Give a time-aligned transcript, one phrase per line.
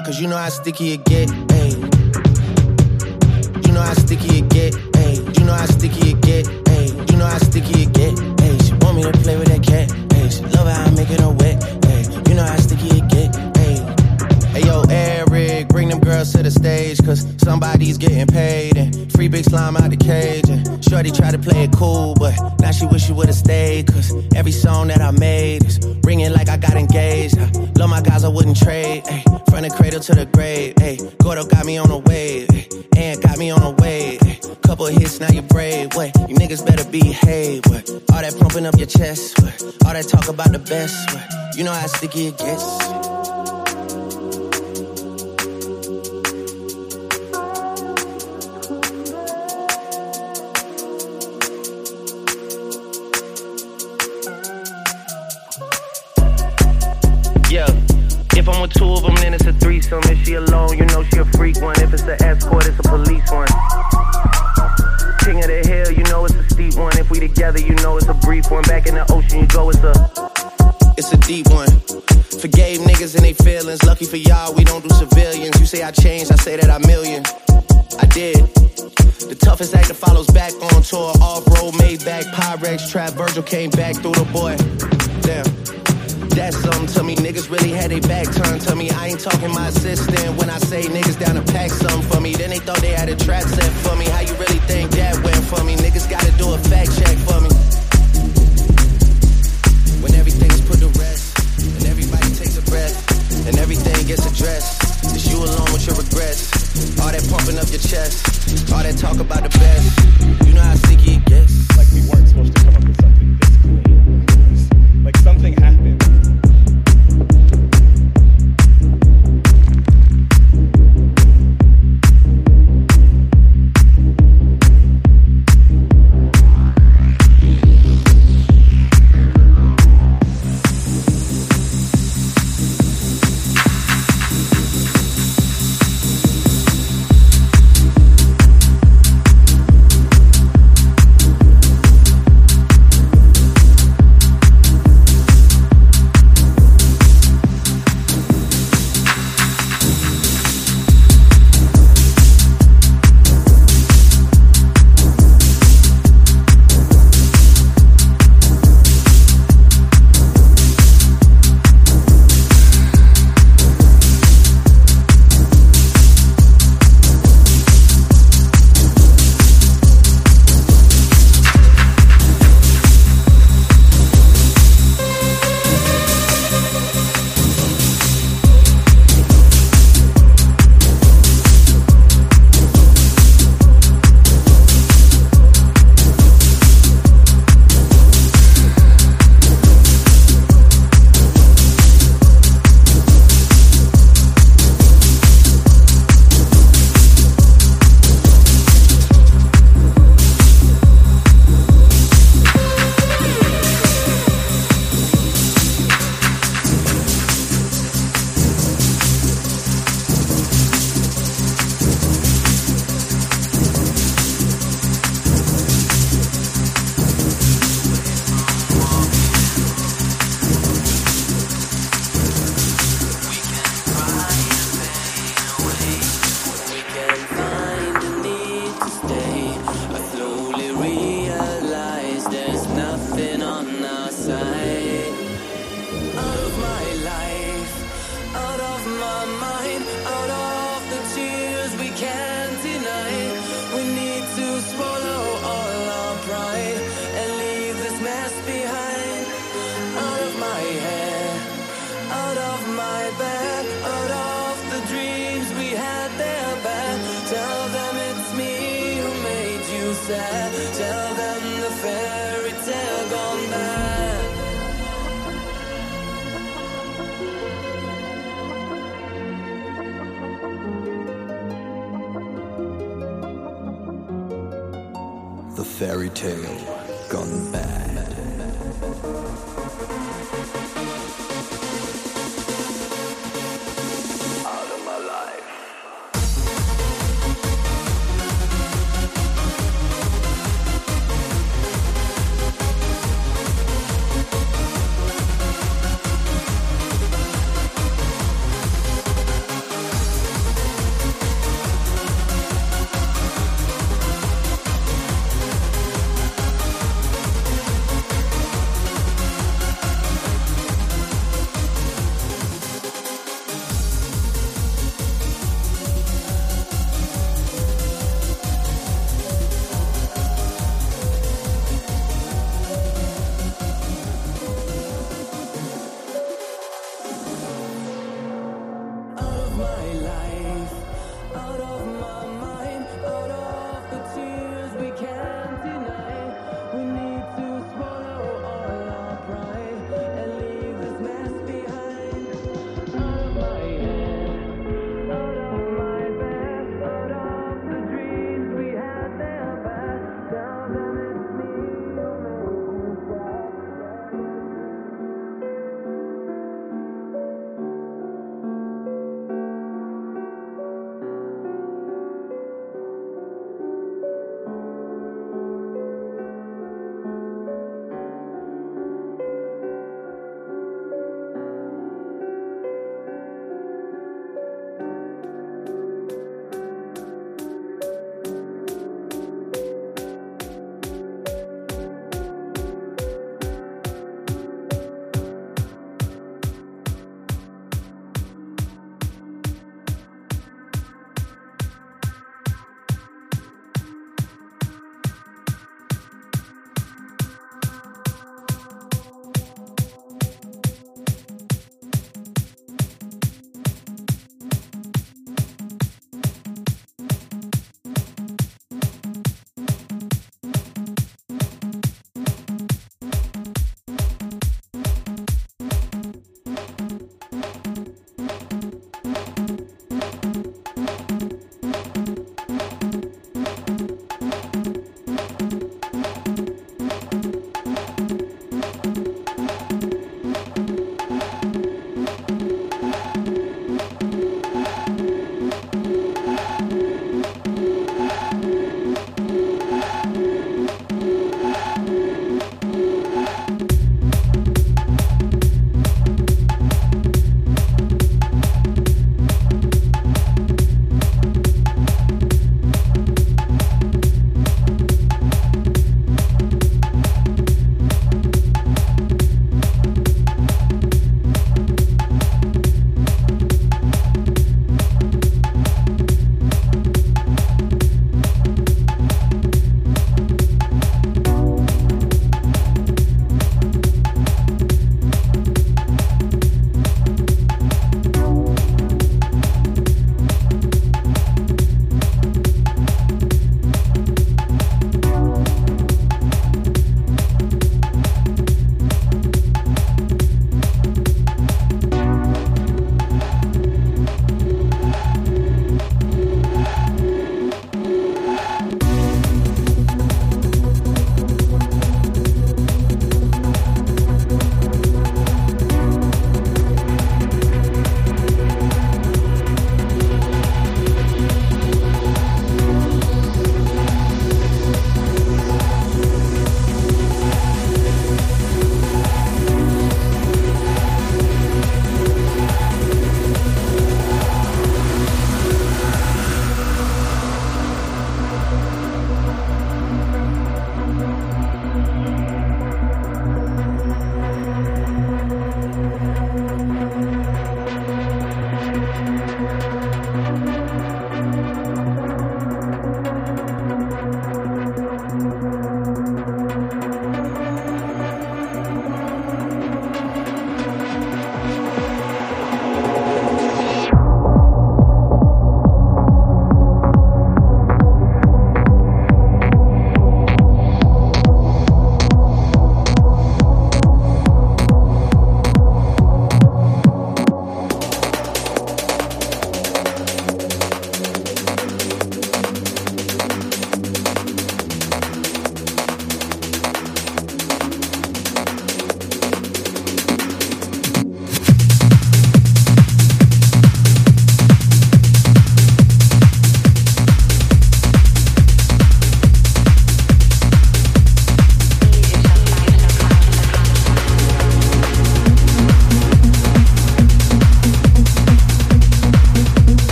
[0.00, 1.28] cause you know how sticky it get.
[1.28, 1.93] Ayy.
[72.40, 73.82] Forgave niggas and they feelings.
[73.84, 75.58] Lucky for y'all, we don't do civilians.
[75.58, 77.22] You say I changed, I say that I'm million.
[77.98, 78.36] I did.
[79.28, 81.12] The toughest actor follows back on tour.
[81.20, 83.12] Off road, made back, Pyrex trap.
[83.14, 84.56] Virgil came back through the boy.
[85.22, 85.46] Damn.
[86.34, 87.14] That's something to me.
[87.14, 88.90] Niggas really had they back turned to me.
[88.90, 90.36] I ain't talking my assistant.
[90.36, 93.08] When I say niggas down to pack something for me, then they thought they had
[93.08, 94.06] a trap set for me.
[94.06, 95.76] How you really think that went for me?
[95.76, 97.50] Niggas gotta do a fact check for me.
[103.74, 104.82] everything gets addressed.
[105.14, 107.00] It's you alone with your regrets.
[107.00, 108.72] All that pumping up your chest.
[108.72, 110.46] All that talk about the best.
[110.46, 111.76] You know how sticky it gets.
[111.76, 112.53] Like we weren't supposed to.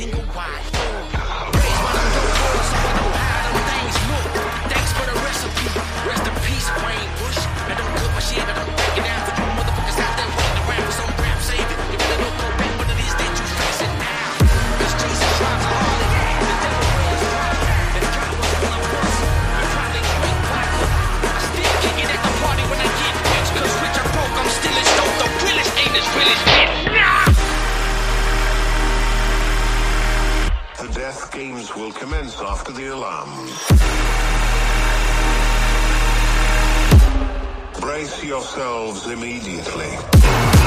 [0.00, 0.79] Single wide
[32.60, 33.30] after the alarm.
[37.80, 40.59] Brace yourselves immediately.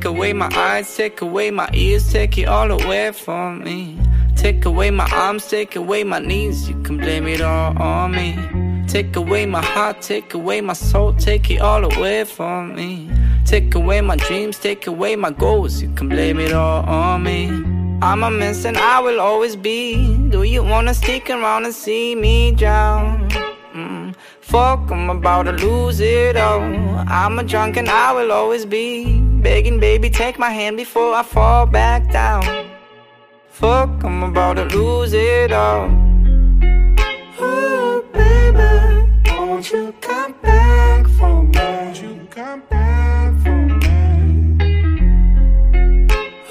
[0.00, 3.98] Take away my eyes, take away my ears, take it all away from me.
[4.34, 8.34] Take away my arms, take away my knees, you can blame it all on me.
[8.88, 13.10] Take away my heart, take away my soul, take it all away from me.
[13.44, 17.48] Take away my dreams, take away my goals, you can blame it all on me.
[18.00, 20.16] I'm a mess and I will always be.
[20.30, 23.28] Do you wanna stick around and see me drown?
[23.74, 24.14] Mm.
[24.40, 26.62] Fuck, I'm about to lose it all.
[27.06, 29.29] I'm a drunk and I will always be.
[29.42, 32.42] Begging, baby, take my hand before I fall back down.
[33.48, 35.88] Fuck, I'm about to lose it all.
[37.40, 41.58] Ooh, baby, won't you come back for me?
[41.58, 43.86] Won't you come back for me?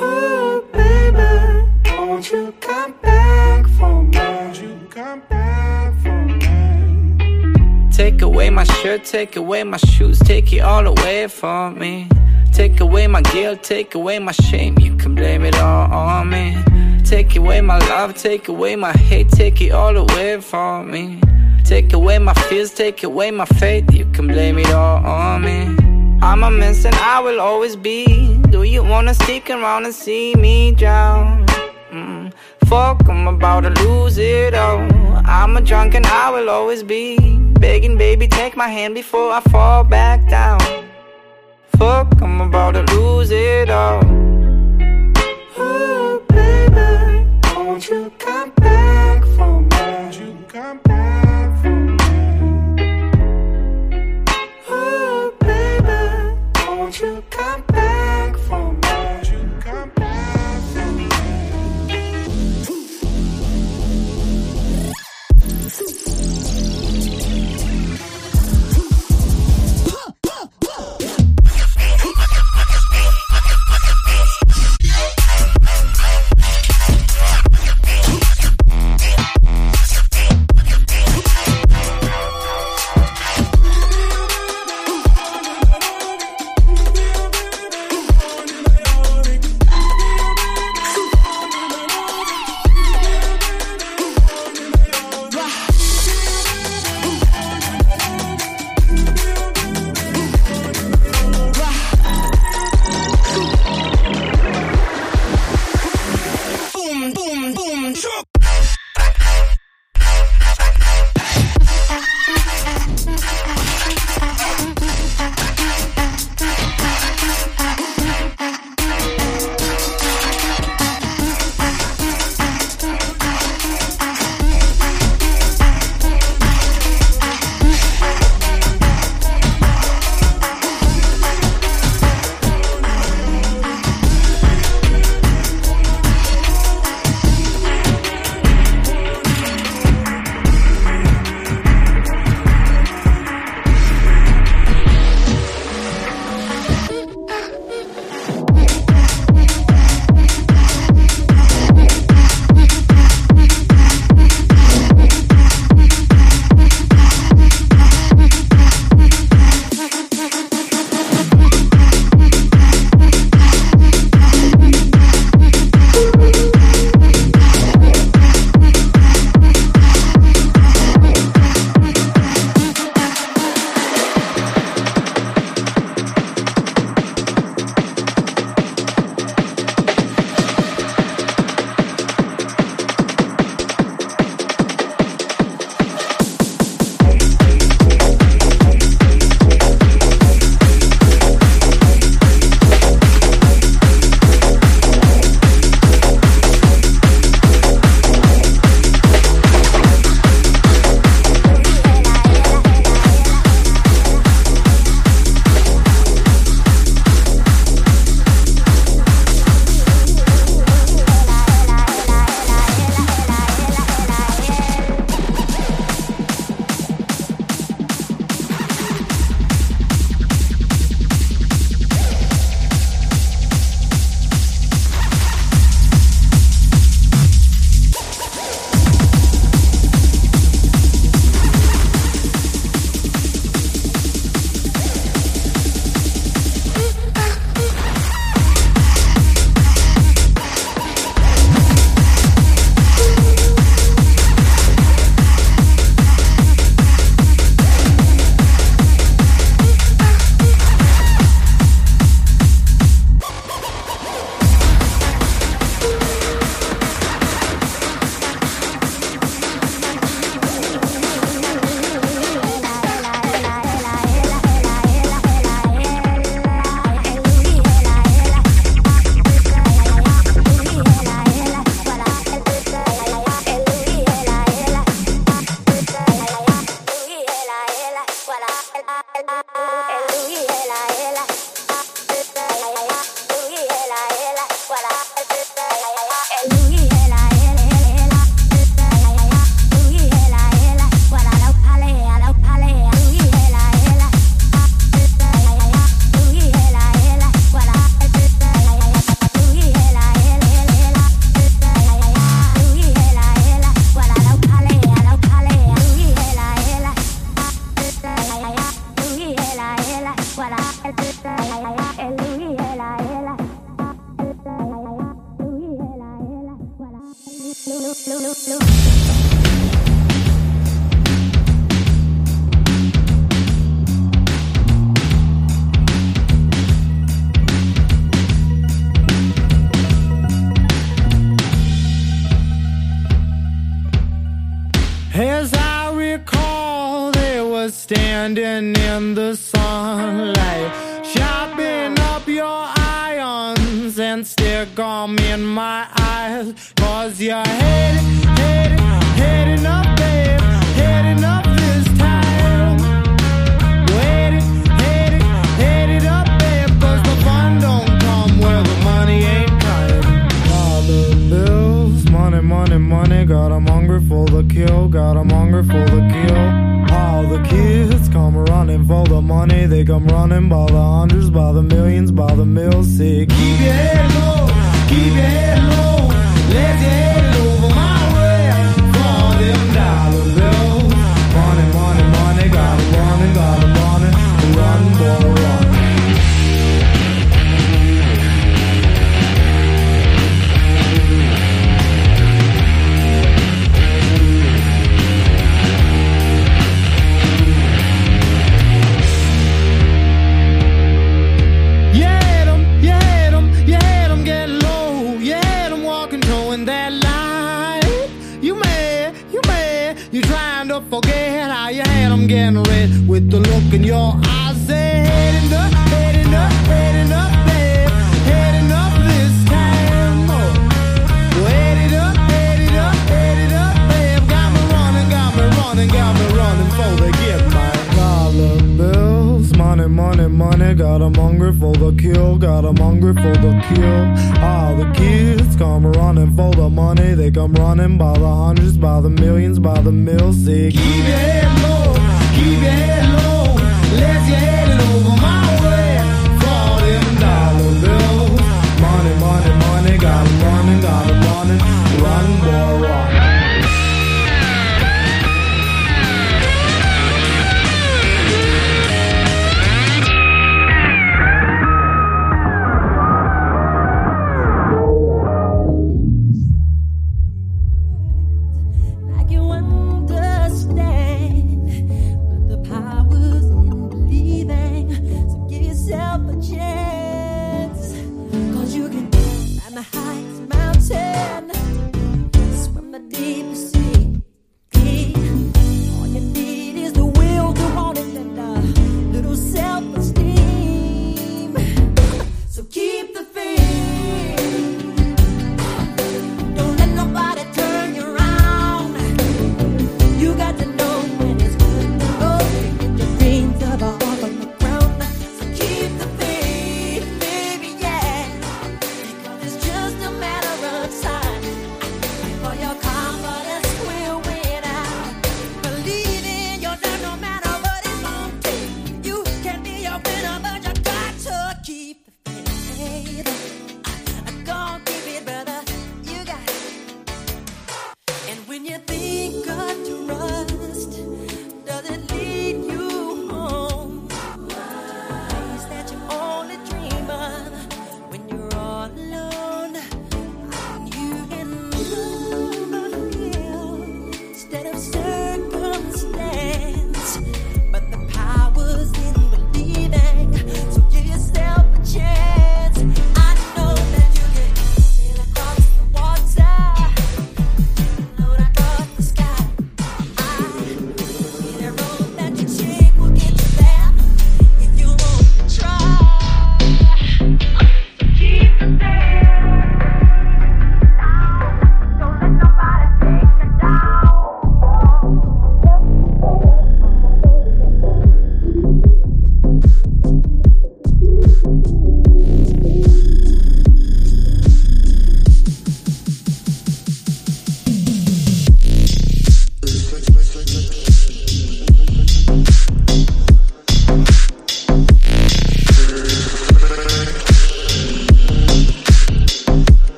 [0.00, 4.18] Ooh, baby, won't you come back for me?
[4.18, 7.90] Won't you come back for me?
[7.92, 12.08] Take away my shirt, take away my shoes, take it all away from me.
[12.58, 16.56] Take away my guilt, take away my shame, you can blame it all on me.
[17.04, 21.20] Take away my love, take away my hate, take it all away from me.
[21.62, 25.76] Take away my fears, take away my faith, you can blame it all on me.
[26.20, 28.38] I'm a mess and I will always be.
[28.50, 31.46] Do you wanna stick around and see me drown?
[31.92, 32.32] Mm.
[32.64, 34.80] Fuck, I'm about to lose it all.
[35.24, 37.38] I'm a drunk and I will always be.
[37.60, 40.87] Begging, baby, take my hand before I fall back down.
[41.78, 44.02] Fuck, I'm about to lose it all.
[45.60, 48.67] Ooh, baby, won't you come back
[338.28, 338.77] London
[371.58, 373.28] the millions, by the music.
[373.30, 374.46] Keep your head low,
[374.88, 375.47] keep your head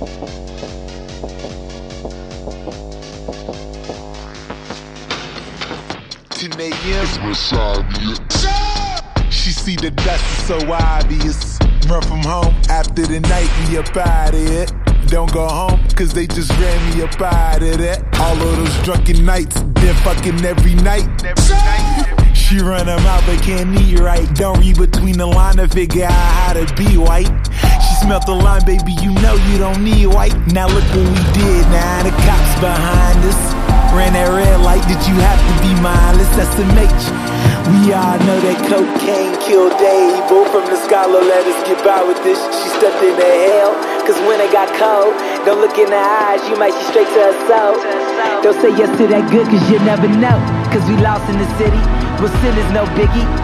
[0.00, 0.08] 10
[6.58, 6.72] a.m.
[9.30, 11.58] She see the dust is so obvious.
[11.86, 14.72] Run from home after the night, we up out of it.
[15.08, 18.02] Don't go home, cause they just ran me up out of that.
[18.20, 21.04] All of those drunken nights, been fucking every night.
[22.34, 24.26] She run them out, but can't eat right.
[24.34, 27.39] Don't read between the line to figure out how to be white.
[28.00, 30.32] Smelt the line, baby, you know you don't need white.
[30.56, 33.40] Now look what we did, now the cops behind us.
[33.92, 36.32] Ran that red light, did you have to be mindless?
[36.32, 37.04] SMH.
[37.76, 40.16] We all know that cocaine killed Dave.
[40.32, 42.40] Bull from the scholar, let us get by with this.
[42.40, 43.76] She stepped in the hell,
[44.08, 45.12] cause when it got cold,
[45.44, 47.76] don't look in her eyes, you might see straight to her soul.
[48.40, 50.40] Don't say yes to that good, cause you never know.
[50.72, 51.82] Cause we lost in the city,
[52.16, 53.39] but sin is no biggie.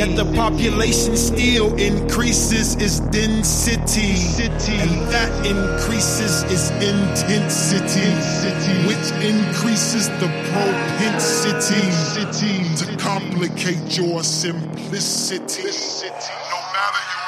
[0.00, 4.16] Yet the population still increases its density.
[4.80, 8.08] And that increases its intensity.
[8.88, 11.84] Which increases the propensity
[12.80, 15.68] to complicate your simplicity.
[15.68, 17.19] No matter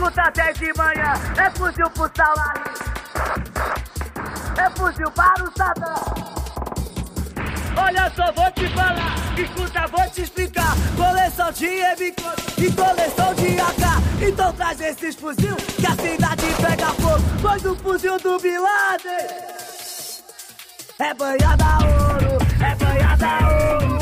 [0.00, 1.12] escuta até de manhã.
[1.36, 2.64] É fuzil pro salário.
[4.56, 5.94] É fuzil para o satã.
[7.76, 10.74] Olha só, vou te falar, escuta, vou te explicar.
[10.96, 14.26] Coleção de MK e coleção de AK.
[14.26, 17.22] Então traz esses fuzil que a cidade pega fogo.
[17.42, 18.56] Pois o fuzil do Bin
[20.98, 23.99] é banhada ouro, é banhada ouro.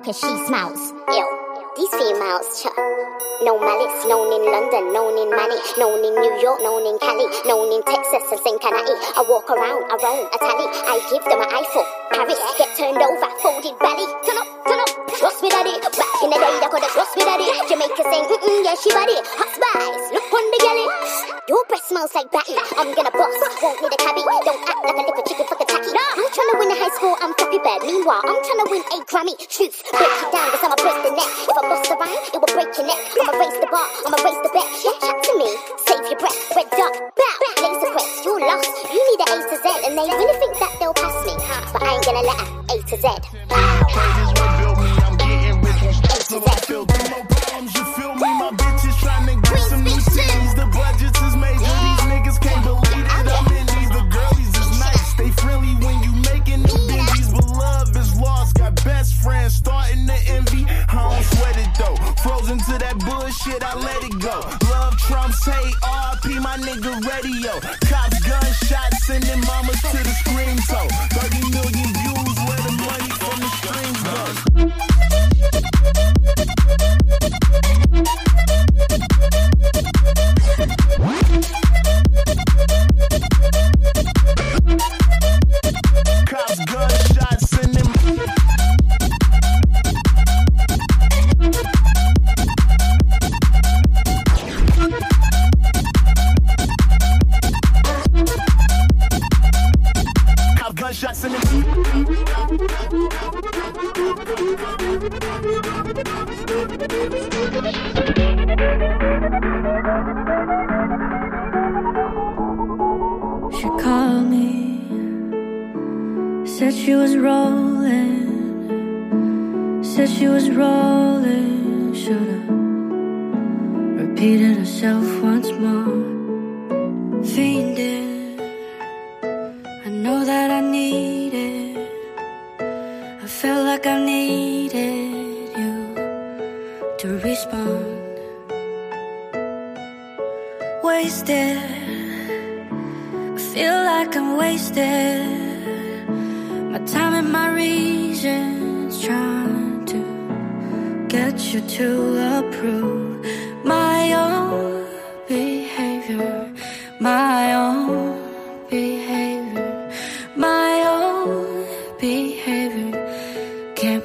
[0.00, 0.92] cause she smiles.
[1.08, 1.24] Yo,
[1.76, 2.70] these females, cha.
[3.44, 7.28] No malice, known in London, known in Manny, known in New York, known in Cali,
[7.44, 8.96] known in Texas and Cincinnati.
[9.12, 11.84] I walk around, I roam, I tally, I give them an eyeful.
[12.12, 14.08] Paris, get turned over, folded belly.
[14.24, 14.90] Turn up, turn up,
[15.20, 15.76] trust me daddy.
[15.80, 17.46] Back in the day, I could've trust me daddy.
[17.68, 19.16] Jamaica saying, mm-mm, yeah, she body.
[19.36, 20.86] Hot spice, look on the galley.
[21.48, 22.56] Your breath smells like batty.
[22.80, 23.95] I'm gonna bust, won't need
[27.86, 29.34] Meanwhile, I'm trying to win a Grammy.
[29.46, 31.30] Shoots, break it down, cause I'ma break the neck.
[31.46, 32.98] If I bust a rhyme, it will break your neck.
[33.14, 34.66] I'ma raise the bar, I'ma raise the bet.
[35.06, 35.50] Don't to me,
[35.86, 36.38] save your breath.
[36.56, 38.70] Red dot, bow, laser quest, you're lost.
[38.90, 41.34] You need an A to Z, and they really think that they'll pass me.
[41.72, 43.35] But I ain't gonna let her A to Z.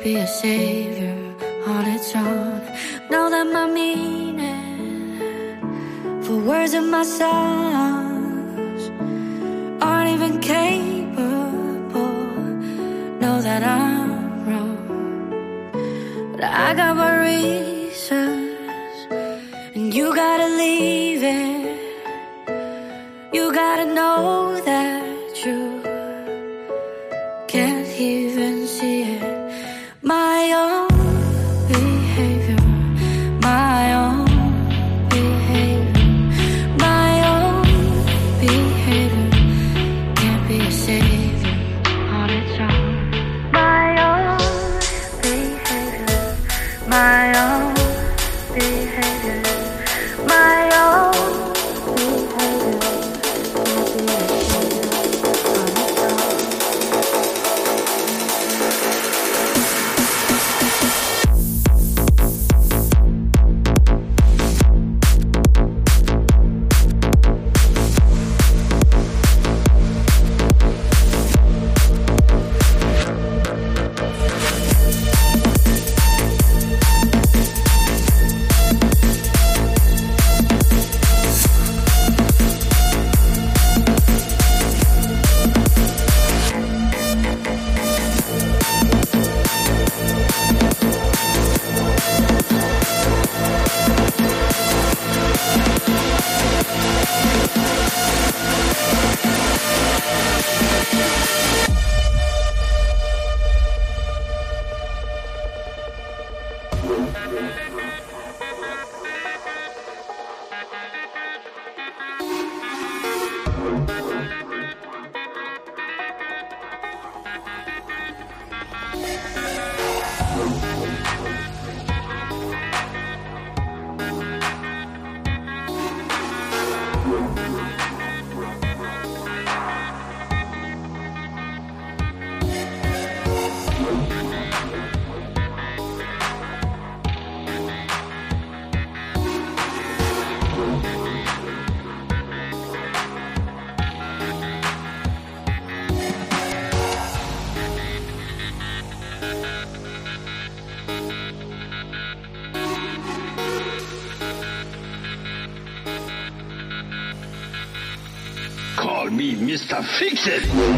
[0.03, 1.15] be a savior
[1.67, 2.61] on its own.
[3.11, 5.59] Know that my meaning
[6.23, 8.89] for words in my songs
[9.79, 12.17] aren't even capable.
[13.21, 18.57] Know that I'm wrong, but I got my reasons,
[19.75, 21.77] and you gotta leave it.
[23.33, 24.40] You gotta know.
[159.83, 160.70] fix it.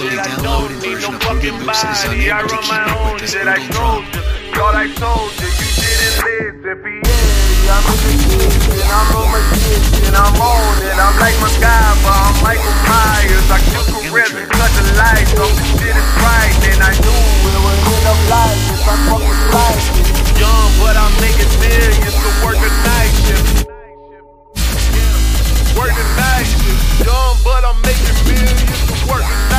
[0.00, 3.68] Your illegally downloaded version of Google Books is unable to keep up with this brutal
[3.70, 4.02] drop.
[4.54, 6.62] Thought I told you, you didn't listen.
[6.64, 6.98] Pieri,
[7.70, 10.94] I'm in the kitchen, I'm a magician, I'm on it.
[10.94, 13.46] I'm like MacGyver, I'm Michael Myers.
[13.50, 15.52] I kill gorillas, cut the lights off.
[15.54, 16.80] This shit is frightening.
[16.82, 17.18] I knew
[17.50, 18.82] it would end up like this.
[18.86, 20.06] I fucking like it.
[20.38, 23.66] Young, but I'm making millions to work a night shift.
[25.78, 27.06] Work a night shift.
[27.06, 29.53] Young, but I'm making millions to work a night shift.